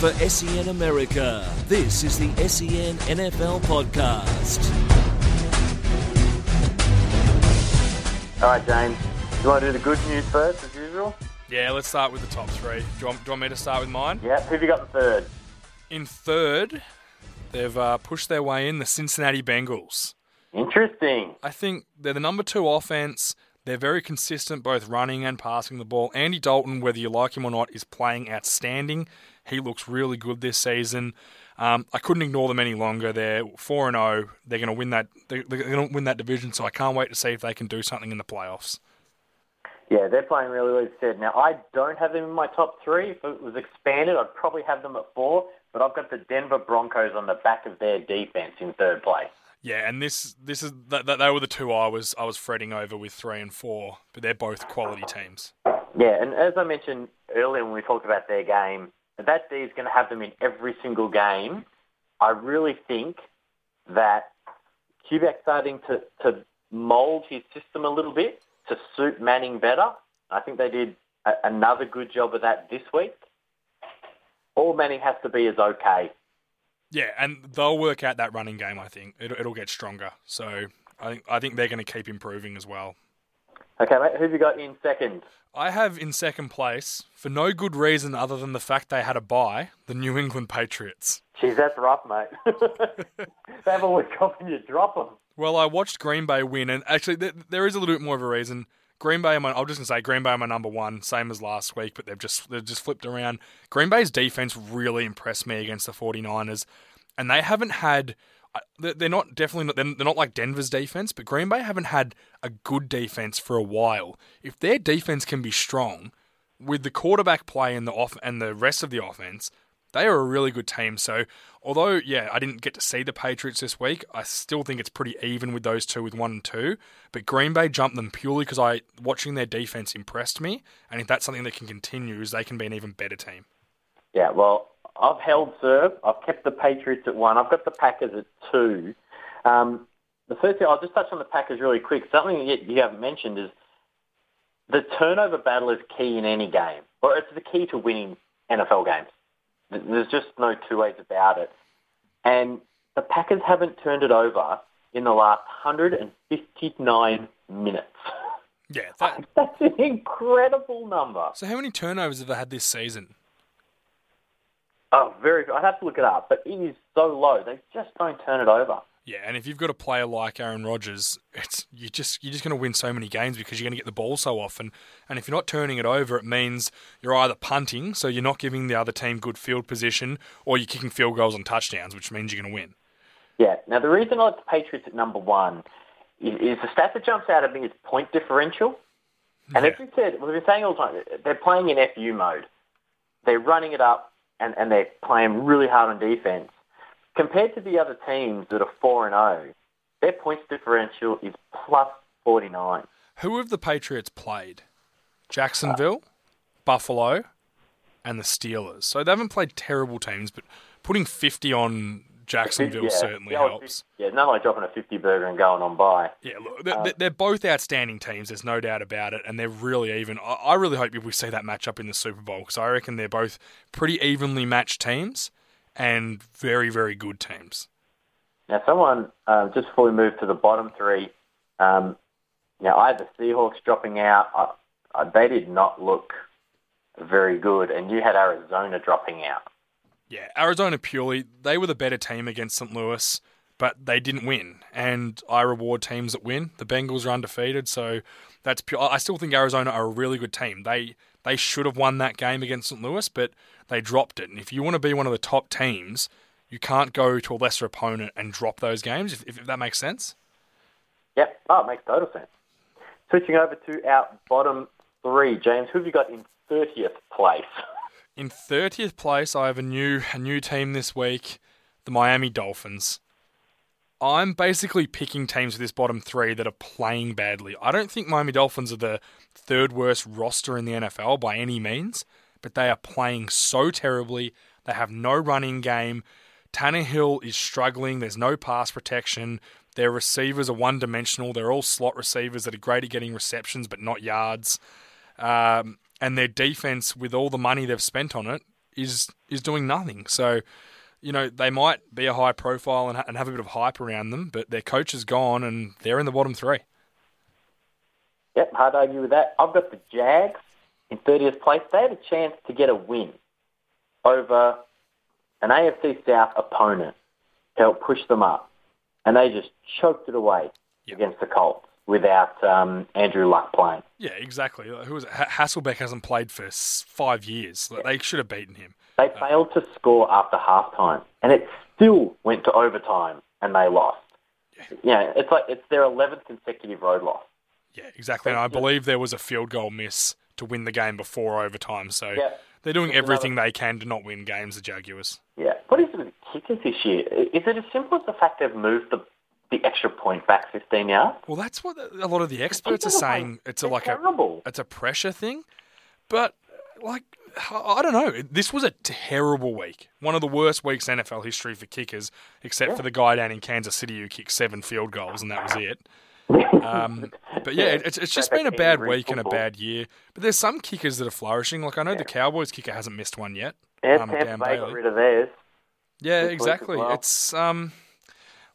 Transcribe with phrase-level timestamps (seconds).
[0.00, 4.60] For SEN America, this is the SEN NFL Podcast.
[8.42, 8.98] All right, James.
[8.98, 11.14] Do you want to do the good news first, as usual?
[11.48, 12.80] Yeah, let's start with the top three.
[12.80, 14.20] Do you want, do you want me to start with mine?
[14.22, 14.42] Yeah.
[14.42, 15.24] Who have you got in third?
[15.88, 16.82] In third,
[17.52, 20.12] they've uh, pushed their way in the Cincinnati Bengals.
[20.52, 21.36] Interesting.
[21.42, 23.34] I think they're the number two offense.
[23.66, 26.12] They're very consistent, both running and passing the ball.
[26.14, 29.08] Andy Dalton, whether you like him or not, is playing outstanding.
[29.44, 31.14] He looks really good this season.
[31.58, 33.12] Um, I couldn't ignore them any longer.
[33.12, 34.30] They're four and zero.
[34.46, 35.08] They're going to win that.
[35.26, 36.52] They're, they're going to win that division.
[36.52, 38.78] So I can't wait to see if they can do something in the playoffs.
[39.90, 41.18] Yeah, they're playing really, really good.
[41.18, 43.10] Now, I don't have them in my top three.
[43.10, 46.58] If it was expanded, I'd probably have them at four, but I've got the Denver
[46.58, 49.26] Broncos on the back of their defense in third place.
[49.62, 52.36] Yeah, and this this is that, that they were the two I was I was
[52.36, 55.52] fretting over with three and four, but they're both quality teams.
[55.98, 59.70] Yeah, and as I mentioned earlier when we talked about their game, that D is
[59.74, 61.64] going to have them in every single game.
[62.20, 63.16] I really think
[63.88, 64.32] that
[65.10, 69.90] Kubiak's starting to, to mould his system a little bit to suit Manning better.
[70.30, 73.14] I think they did a, another good job of that this week.
[74.54, 76.10] All Manning has to be is okay.
[76.90, 78.78] Yeah, and they'll work out that running game.
[78.78, 80.10] I think it'll, it'll get stronger.
[80.24, 80.66] So
[81.00, 82.94] I think I think they're going to keep improving as well.
[83.80, 84.12] Okay, mate.
[84.16, 85.22] Who have you got in second?
[85.54, 89.16] I have in second place for no good reason other than the fact they had
[89.16, 89.70] a bye.
[89.86, 91.22] The New England Patriots.
[91.40, 92.28] Jeez, that's rough, mate.
[93.64, 95.08] they have a week off and you drop them.
[95.36, 98.22] Well, I watched Green Bay win, and actually, there is a little bit more of
[98.22, 98.66] a reason.
[98.98, 101.42] Green Bay, my, I'm just gonna say Green Bay are my number one, same as
[101.42, 103.38] last week, but they've just they've just flipped around.
[103.70, 106.64] Green Bay's defense really impressed me against the 49ers,
[107.18, 108.16] and they haven't had.
[108.54, 109.76] Uh, they're not definitely not.
[109.76, 113.62] They're not like Denver's defense, but Green Bay haven't had a good defense for a
[113.62, 114.18] while.
[114.42, 116.10] If their defense can be strong,
[116.58, 119.50] with the quarterback play and the off and the rest of the offense,
[119.92, 120.96] they are a really good team.
[120.96, 121.24] So,
[121.66, 124.88] although yeah, I didn't get to see the Patriots this week, I still think it's
[124.88, 126.76] pretty even with those two with one and two.
[127.12, 131.08] But Green Bay jumped them purely because I watching their defense impressed me, and if
[131.08, 133.44] that's something that can continue, is they can be an even better team.
[134.14, 134.70] Yeah, well,
[135.00, 135.92] I've held serve.
[136.04, 137.36] I've kept the Patriots at one.
[137.36, 138.94] I've got the Packers at two.
[139.44, 139.86] Um,
[140.28, 142.04] the first thing I'll just touch on the Packers really quick.
[142.10, 143.50] Something that you haven't mentioned is
[144.68, 148.16] the turnover battle is key in any game, or it's the key to winning
[148.50, 149.08] NFL games.
[149.70, 151.50] There's just no two ways about it.
[152.24, 152.60] And
[152.94, 154.60] the Packers haven't turned it over
[154.92, 157.86] in the last 159 minutes.
[158.70, 159.26] Yeah, that...
[159.34, 161.30] that's an incredible number.
[161.34, 163.14] So, how many turnovers have they had this season?
[164.92, 165.44] Oh, very.
[165.52, 167.42] I'd have to look it up, but it is so low.
[167.44, 168.80] They just don't turn it over.
[169.06, 172.42] Yeah, and if you've got a player like Aaron Rodgers, it's you just you're just
[172.42, 174.72] going to win so many games because you're going to get the ball so often.
[175.08, 178.40] And if you're not turning it over, it means you're either punting, so you're not
[178.40, 182.10] giving the other team good field position, or you're kicking field goals and touchdowns, which
[182.10, 182.74] means you're going to win.
[183.38, 183.56] Yeah.
[183.68, 185.62] Now the reason I like the Patriots at number one
[186.20, 188.76] is, is the stat that jumps out at me is point differential.
[189.54, 189.70] And Yeah.
[189.70, 192.46] as we said, we've been saying all the time, they're playing in FU mode.
[193.24, 196.50] They're running it up and, and they're playing really hard on defense.
[197.16, 199.14] Compared to the other teams that are 4 and
[199.46, 199.54] 0,
[200.02, 201.34] their points differential is
[201.66, 201.88] plus
[202.24, 202.84] 49.
[203.20, 204.62] Who have the Patriots played?
[205.28, 206.08] Jacksonville, uh,
[206.64, 207.24] Buffalo,
[208.04, 208.84] and the Steelers.
[208.84, 210.44] So they haven't played terrible teams, but
[210.82, 213.84] putting 50 on Jacksonville Yeah, certainly helps.
[213.98, 216.10] 50 Yeah, not like dropping a 50 burger and going on by.
[216.22, 218.28] Yeah, look, they're, uh, they're both outstanding teams.
[218.28, 220.18] There's no doubt about it, and they're really even.
[220.18, 222.96] I I really hope we see that matchup in the Super Bowl because I reckon
[222.96, 223.38] they're both
[223.72, 225.30] pretty evenly matched teams
[225.76, 227.68] and very, very good teams.
[228.48, 231.10] Now, someone, uh, just before we move to the bottom three,
[231.58, 231.96] um,
[232.60, 234.28] now I had the Seahawks dropping out.
[234.34, 234.48] I,
[234.94, 236.12] I, they did not look
[236.98, 239.42] very good, and you had Arizona dropping out.
[240.08, 242.72] Yeah, Arizona purely they were the better team against St.
[242.72, 243.20] Louis,
[243.58, 244.60] but they didn't win.
[244.72, 246.50] And I reward teams that win.
[246.58, 248.00] The Bengals are undefeated, so
[248.44, 248.80] that's pure.
[248.80, 250.62] I still think Arizona are a really good team.
[250.62, 250.94] They
[251.26, 252.80] they should have won that game against St.
[252.80, 253.32] Louis, but
[253.66, 254.30] they dropped it.
[254.30, 256.08] And if you want to be one of the top teams,
[256.48, 259.76] you can't go to a lesser opponent and drop those games, if, if that makes
[259.76, 260.14] sense.
[261.16, 261.40] Yep.
[261.50, 262.28] Oh, it makes total sense.
[263.10, 264.68] Switching over to our bottom
[265.02, 267.42] three, James, who have you got in 30th place?
[268.16, 271.40] In 30th place, I have a new a new team this week,
[271.86, 273.00] the Miami Dolphins.
[274.00, 277.56] I'm basically picking teams for this bottom three that are playing badly.
[277.62, 279.00] I don't think Miami Dolphins are the
[279.34, 282.04] third worst roster in the NFL by any means,
[282.42, 284.34] but they are playing so terribly.
[284.66, 286.04] They have no running game.
[286.52, 288.00] Tannehill is struggling.
[288.00, 289.40] There's no pass protection.
[289.76, 291.32] Their receivers are one dimensional.
[291.32, 294.58] They're all slot receivers that are great at getting receptions but not yards.
[295.18, 298.42] Um, and their defense, with all the money they've spent on it,
[298.76, 300.06] is is doing nothing.
[300.06, 300.40] So,
[301.00, 303.46] you know, they might be a high profile and, ha- and have a bit of
[303.46, 306.58] hype around them, but their coach is gone and they're in the bottom three.
[308.36, 309.34] Yep, hard to argue with that.
[309.38, 310.40] I've got the Jags
[310.90, 311.62] in 30th place.
[311.72, 313.12] They had a chance to get a win
[314.04, 314.56] over
[315.42, 316.94] an AFC South opponent
[317.56, 318.50] to help push them up,
[319.04, 319.50] and they just
[319.80, 320.50] choked it away
[320.86, 320.98] Yep.
[320.98, 323.82] against the Colts without um, Andrew Luck playing.
[323.98, 324.66] Yeah, exactly.
[324.68, 325.10] Who was it?
[325.10, 327.70] Hasselbeck hasn't played for five years.
[327.70, 328.74] Like, They should have beaten him.
[328.98, 331.46] They failed to score after halftime, and it
[331.76, 333.98] still went to overtime, and they lost.
[334.82, 337.22] Yeah, it's like it's their 11th consecutive road loss.
[337.74, 338.32] Yeah, exactly.
[338.32, 341.90] And I believe there was a field goal miss to win the game before overtime.
[341.90, 342.30] So Yeah.
[342.62, 345.20] they're doing everything they can to not win games, the Jaguars.
[345.36, 345.52] Yeah.
[345.68, 347.00] What is it with the kickers this year?
[347.10, 349.04] Is it as simple as the fact they've moved the,
[349.50, 351.18] the extra point back 15 yards?
[351.26, 353.40] Well, that's what a lot of the experts are saying.
[353.46, 353.98] It's a, like a
[354.46, 355.42] it's a pressure thing,
[356.08, 356.34] but
[356.82, 357.02] like
[357.50, 358.22] I don't know.
[358.30, 359.88] This was a terrible week.
[360.00, 362.10] One of the worst weeks in NFL history for kickers,
[362.42, 365.42] except for the guy down in Kansas City who kicked seven field goals and that
[365.42, 365.88] was it.
[366.66, 367.12] Um,
[367.44, 369.86] but yeah, it- it's, it's just been a bad week and a bad year.
[370.14, 371.62] But there's some kickers that are flourishing.
[371.62, 373.54] Like I know the Cowboys kicker hasn't missed one yet.
[373.84, 375.28] Yeah, um, Tampa Bay got rid of theirs.
[376.00, 376.76] Yeah, exactly.
[376.76, 376.92] well.
[376.94, 377.70] It's um,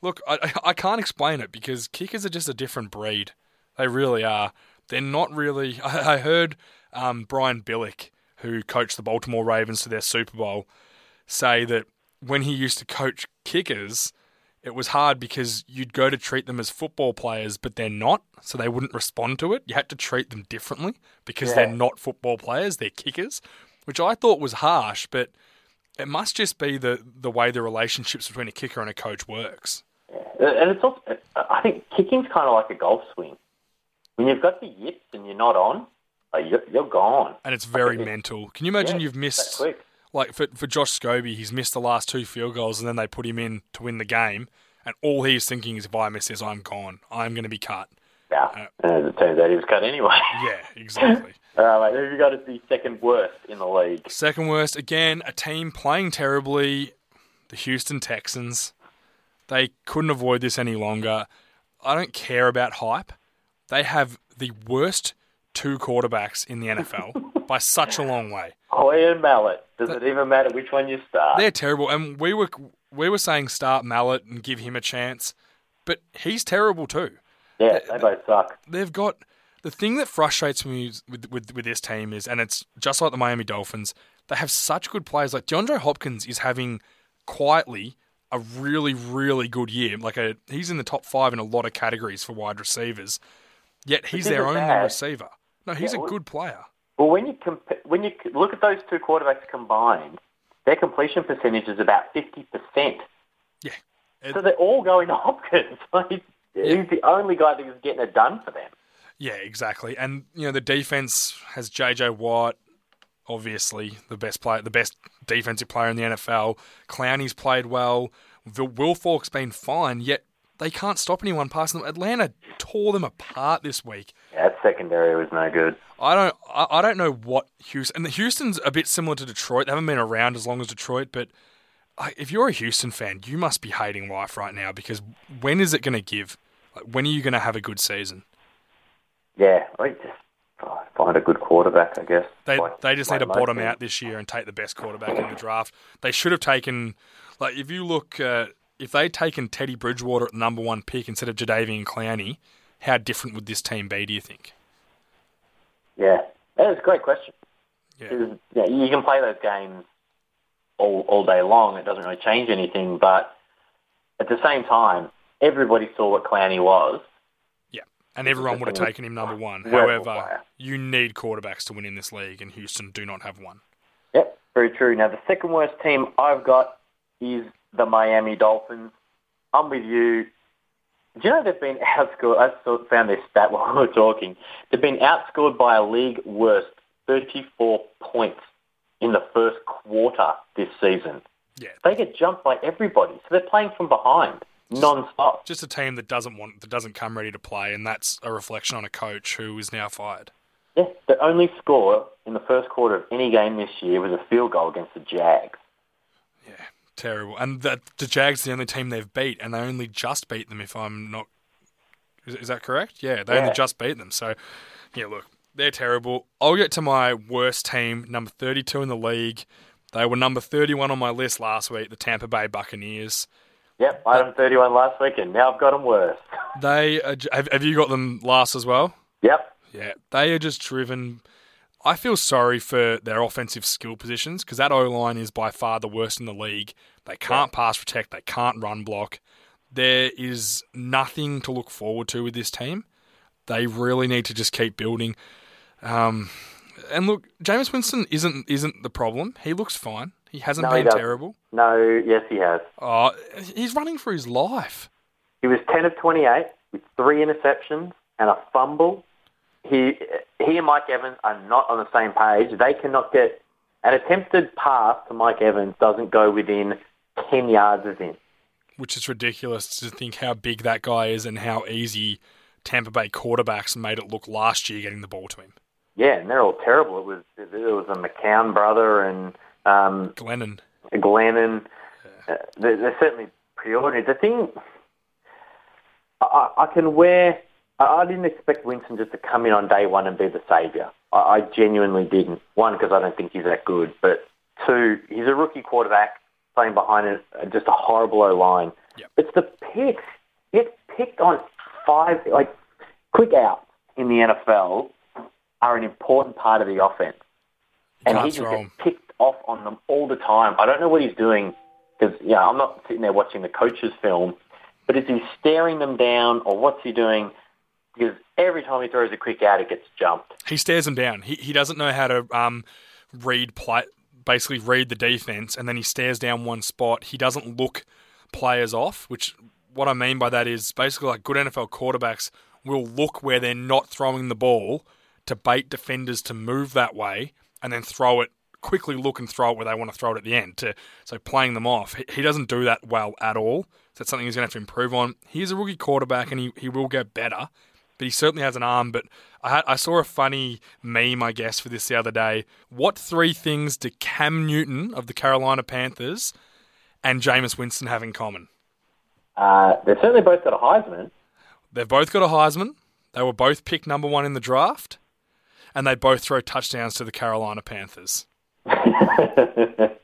[0.01, 3.31] look, I I can't explain it because kickers are just a different breed.
[3.77, 4.53] They really are.
[4.89, 5.79] They're not really.
[5.83, 6.55] I, I heard
[6.93, 10.67] um, Brian Billick, who coached the Baltimore Ravens to their Super Bowl,
[11.25, 11.85] say that
[12.19, 14.11] when he used to coach kickers,
[14.61, 18.21] it was hard because you'd go to treat them as football players, but they're not,
[18.41, 19.63] so they wouldn't respond to it.
[19.65, 20.93] You had to treat them differently
[21.25, 21.55] because Yeah.
[21.55, 23.41] they're not football players; they're kickers,
[23.85, 25.29] which I thought was harsh, but
[25.97, 29.27] it must just be the the way the relationships between a kicker and a coach
[29.27, 29.83] works.
[30.13, 31.01] Uh, And it's also,
[31.35, 33.37] I think kicking's kind of like a golf swing.
[34.15, 35.87] When you've got the yips and you're not on,
[36.33, 37.35] like you're, you're gone.
[37.45, 38.05] And it's very Okay.
[38.05, 38.49] mental.
[38.49, 39.79] Can you imagine Yeah, you've missed quick.
[40.13, 43.07] like for for Josh Scobee, he's missed the last two field goals and then they
[43.07, 44.47] put him in to win the game,
[44.85, 46.99] and all he's thinking is if I miss this, I'm gone.
[47.11, 47.89] I'm going to be cut.
[48.31, 48.67] Yeah.
[48.83, 50.17] And as it turns out, he was cut anyway.
[50.45, 51.33] Yeah, exactly.
[51.57, 54.09] All right, mate, who you got as the second worst in the league?
[54.09, 56.93] Second worst again, a team playing terribly,
[57.49, 58.71] the Houston Texans.
[59.51, 61.27] They couldn't avoid this any longer.
[61.83, 63.11] I don't care about hype.
[63.67, 65.13] They have the worst
[65.53, 68.53] two quarterbacks in the NFL by such a long way.
[68.67, 69.65] Hoy and Mallett.
[69.77, 71.37] Does it even matter which one you start?
[71.37, 72.49] They're terrible, and we were
[72.95, 75.33] we were saying start Mallett and give him a chance,
[75.83, 77.11] but he's terrible too.
[77.59, 78.57] yeah, they both suck.
[78.69, 79.17] They've got
[79.63, 83.11] the thing that frustrates me with, with with this team is, and it's just like
[83.11, 83.93] the Miami Dolphins.
[84.29, 85.33] They have such good players.
[85.33, 86.79] Like DeAndre Hopkins is having
[87.25, 87.97] quietly
[88.31, 89.97] a really really good year.
[89.97, 93.19] Like a he's in the top five in a lot of categories for wide receivers.
[93.85, 94.83] Yet he's their only bad.
[94.83, 95.29] receiver.
[95.65, 96.59] No, he's Yeah, a good player.
[96.97, 100.19] Well, when you comp- when you look at those two quarterbacks combined,
[100.65, 102.97] their completion percentage is about fifty percent.
[103.63, 103.71] Yeah,
[104.21, 105.77] It- So they're all going to Hopkins.
[105.93, 106.09] Like,
[106.53, 108.69] He's the only guy that is getting it done for them.
[109.17, 109.97] Yeah, exactly.
[109.97, 112.57] And you know the defense has JJ Watt,
[113.31, 116.57] obviously the best player, the best defensive player in the NFL.
[116.87, 118.11] Clowney's played well.
[118.57, 120.25] Will Wilfork's been fine, yet
[120.57, 121.89] they can't stop anyone passing them.
[121.89, 124.13] Atlanta tore them apart this week.
[124.33, 125.75] Yeah, that secondary was no good.
[125.99, 128.05] I don't, I, I don't know what Houston.
[128.05, 129.65] And Houston's a bit similar to Detroit.
[129.65, 131.29] They haven't been around as long as Detroit, but
[131.97, 135.01] I, if you're a Houston fan, you must be hating life right now because
[135.41, 136.37] when is it going to give?
[136.75, 138.23] Like, when are you going to have a good season?
[139.37, 140.05] Yeah, I just
[140.95, 142.25] find a good quarterback, I guess.
[142.45, 144.75] They Like- they just like need to bottom out this year and take the best
[144.75, 145.73] quarterback in the draft.
[146.01, 146.95] They should have taken,
[147.39, 148.47] like, if you look, uh,
[148.79, 152.37] if they'd taken Teddy Bridgewater at the number one pick instead of Jadeveon Clowney,
[152.81, 154.05] how different would this team be?
[154.05, 154.53] Do you think?
[155.97, 156.21] Yeah,
[156.55, 157.33] that is a great question.
[157.99, 159.85] Yeah, Yeah, you can play those games
[160.79, 161.77] all all day long.
[161.77, 163.37] It doesn't really change anything, but
[164.19, 167.01] at the same time, everybody saw what Clowney was.
[168.15, 169.63] And everyone would have taken him number one.
[169.63, 173.61] However, you need quarterbacks to win in this league, and Houston do not have one.
[174.13, 174.95] Yep, very true.
[174.95, 176.77] Now, the second worst team I've got
[177.21, 178.91] is the Miami Dolphins.
[179.53, 180.25] I'm with you.
[181.15, 182.37] Do you know they've been outscored?
[182.37, 184.35] I found this stat while we were talking.
[184.69, 186.67] They've been outscored by a league worst
[187.07, 188.41] 34 points
[188.99, 191.21] in the first quarter this season.
[191.59, 191.69] Yeah.
[191.83, 195.45] They get jumped by everybody, so they're playing from behind non-stop.
[195.45, 198.31] Just a team that doesn't want that doesn't come ready to play, and that's a
[198.31, 200.31] reflection on a coach who is now fired.
[200.75, 204.23] Yeah, the only score in the first quarter of any game this year was a
[204.29, 205.59] field goal against the Jags.
[206.47, 206.53] Yeah,
[206.95, 207.37] terrible.
[207.37, 210.49] And that the Jags are the only team they've beat, and they only just beat
[210.49, 210.61] them.
[210.61, 211.27] If I'm not,
[212.25, 213.03] is, is that correct?
[213.03, 213.41] Yeah, they Yeah.
[213.41, 214.11] only just beat them.
[214.11, 214.35] So,
[214.95, 216.27] yeah, look, they're terrible.
[216.39, 219.43] I'll get to my worst team, number 32 in the league.
[219.91, 223.27] They were number 31 on my list last week, the Tampa Bay Buccaneers.
[223.81, 226.17] Yep, I had them 31 last week, and now I've got them worse.
[226.61, 228.93] They are, have, have you got them last as well?
[229.21, 229.57] Yep.
[229.73, 231.21] Yeah, they are just driven.
[231.85, 235.79] I feel sorry for their offensive skill positions because that O line is by far
[235.79, 236.73] the worst in the league.
[237.05, 239.21] They can't pass protect, they can't run block.
[239.71, 242.83] There is nothing to look forward to with this team.
[243.45, 245.15] They really need to just keep building.
[245.81, 246.29] Um,
[246.91, 249.35] and look, Jameis Winston isn't isn't the problem.
[249.41, 250.11] He looks fine.
[250.31, 250.99] He hasn't No, been doesn't.
[250.99, 251.35] terrible.
[251.51, 252.61] No, yes, he has.
[252.81, 253.11] Oh,
[253.55, 254.89] he's running for his life.
[255.41, 259.03] He was 10 of 28 with three interceptions and a fumble.
[259.63, 259.97] He,
[260.39, 262.57] he and Mike Evans are not on the same page.
[262.57, 263.41] They cannot get
[263.83, 266.77] an attempted pass to Mike Evans doesn't go within
[267.29, 268.15] 10 yards of him.
[268.77, 272.19] which is ridiculous to think how big that guy is and how easy
[272.63, 275.53] Tampa Bay quarterbacks made it look last year getting the ball to him.
[275.95, 276.99] Yeah, and they're all terrible.
[276.99, 279.35] It was it was a McCown brother and
[279.65, 280.59] um, Glennon.
[280.93, 281.65] Glennon.
[282.27, 283.27] Uh, they're, they're certainly
[283.65, 284.03] ordinary.
[284.03, 284.49] The thing,
[286.19, 287.39] I, I can wear.
[287.79, 290.41] I, I didn't expect Winston just to come in on day one and be the
[290.49, 290.91] saviour.
[291.11, 292.41] I, I genuinely didn't.
[292.55, 294.27] One, because I don't think he's that good, but
[294.65, 296.15] two, he's a rookie quarterback
[296.55, 298.71] playing behind a, just a horrible O line.
[298.97, 299.11] Yep.
[299.17, 300.03] It's the picks.
[300.53, 301.39] Gets picked on
[301.87, 302.53] five like
[303.13, 303.65] quick outs
[303.95, 304.89] in the NFL
[305.61, 307.15] are an important part of the offense
[308.05, 310.55] and he just gets picked off on them all the time.
[310.57, 311.53] I don't know what he's doing
[311.99, 314.33] because yeah, I'm not sitting there watching the coach's film,
[314.87, 317.31] but is he staring them down or what's he doing?
[317.93, 320.33] Because every time he throws a quick out, it gets jumped.
[320.47, 321.21] He stares them down.
[321.21, 322.63] He he doesn't know how to um
[323.13, 323.83] read play,
[324.25, 327.05] basically read the defense, and then he stares down one spot.
[327.05, 327.85] He doesn't look
[328.33, 329.05] players off.
[329.07, 329.35] Which
[329.73, 332.31] what I mean by that is basically like good NFL quarterbacks
[332.65, 334.85] will look where they're not throwing the ball
[335.25, 338.31] to bait defenders to move that way, and then throw it
[338.61, 338.95] quickly.
[338.95, 340.57] Look and throw it where they want to throw it at the end.
[340.57, 340.73] To
[341.05, 341.95] so playing them off.
[341.95, 343.63] He, he doesn't do that well at all.
[343.63, 345.15] So that's something he's going to have to improve on.
[345.27, 347.49] He's a rookie quarterback, and he, he will get better
[348.01, 348.91] but he certainly has an arm.
[348.91, 349.05] But
[349.43, 352.45] I, I saw a funny meme, I guess, for this the other day.
[352.69, 356.33] What three things do Cam Newton of the Carolina Panthers
[357.03, 358.47] and Jameis Winston have in common?
[359.37, 361.11] Uh, they've certainly both got a Heisman.
[361.71, 362.71] They've both got a Heisman.
[363.13, 364.97] They were both picked number one in the draft,
[365.75, 368.25] and they both throw touchdowns to the Carolina Panthers.
[368.69, 369.97] God,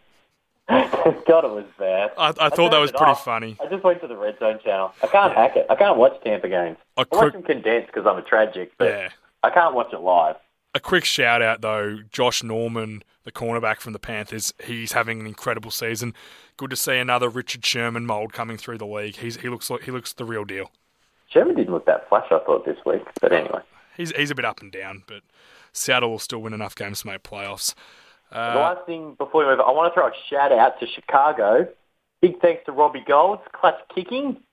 [1.46, 2.12] it was bad.
[2.18, 3.24] I, I thought that was pretty off.
[3.24, 3.58] funny.
[3.62, 4.94] I just went to the Red Zone channel.
[5.02, 5.66] I can't hack it.
[5.70, 6.78] I can't watch Tampa games.
[6.98, 9.10] I quick- watch them condensed because I'm a tragic, but Yeah.
[9.44, 10.36] I can't watch it live.
[10.74, 15.28] A quick shout out though, Josh Norman, the cornerback from the Panthers, he's having an
[15.28, 16.14] incredible season.
[16.58, 19.16] Good to see another Richard Sherman mold coming through the league.
[19.18, 20.72] He's, he looks like he looks the real deal.
[21.30, 23.04] Sherman didn't look that flash, I thought, this week.
[23.22, 23.62] But anyway.
[23.96, 25.22] He's he's a bit up and down, but
[25.74, 27.74] Seattle will still win enough games to make playoffs.
[28.32, 30.88] The Uh, last thing before we move, I want to throw a shout out to
[30.88, 31.68] Chicago.
[32.22, 34.44] Big thanks to Robbie Gould's, clutch kicking.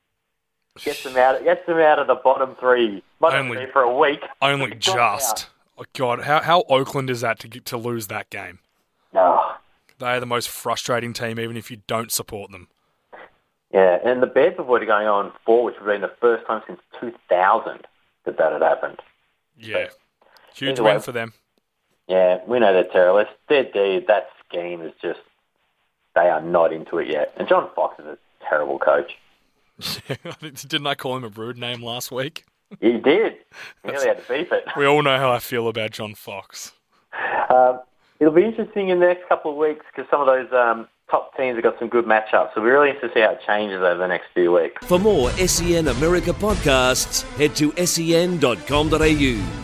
[0.85, 1.43] Gets them out.
[1.45, 3.03] Gets them out of the bottom three.
[3.23, 4.21] Only- for a week.
[4.43, 5.19] only Got them out.
[5.19, 5.47] just.
[5.79, 8.59] Oh God, how how Oakland is that to get, to lose that game?
[9.13, 9.53] No.
[9.99, 12.69] They are the most frustrating team, even if you don't support them.
[13.73, 16.47] Yeah, and the Bears have already going on four, which would have been the first
[16.47, 17.87] time since 2000
[18.25, 19.01] that that had happened.
[19.57, 19.89] Yeah,
[20.55, 21.33] huge Either way- win for them.
[22.09, 23.35] Yeah, we know they're terrorists.
[23.49, 25.21] Their D, that scheme is just,
[26.15, 27.33] they are not into it yet.
[27.37, 28.19] And John Fox is a
[28.49, 29.13] terrible coach.
[30.69, 32.45] Didn't I call him a rude name last week?
[32.81, 33.35] He did.
[33.85, 34.65] He nearly had to beep it.
[34.77, 36.73] We all know how I feel about John Fox.
[37.51, 37.81] Um,
[38.19, 41.37] it'll be interesting in the next couple of weeks because some of those um, top
[41.37, 42.55] teams have got some good matchups.
[42.55, 44.85] So we're really interested to see how it changes over the next few weeks.
[44.87, 49.64] For more SEN America podcasts, head to sen.com.au.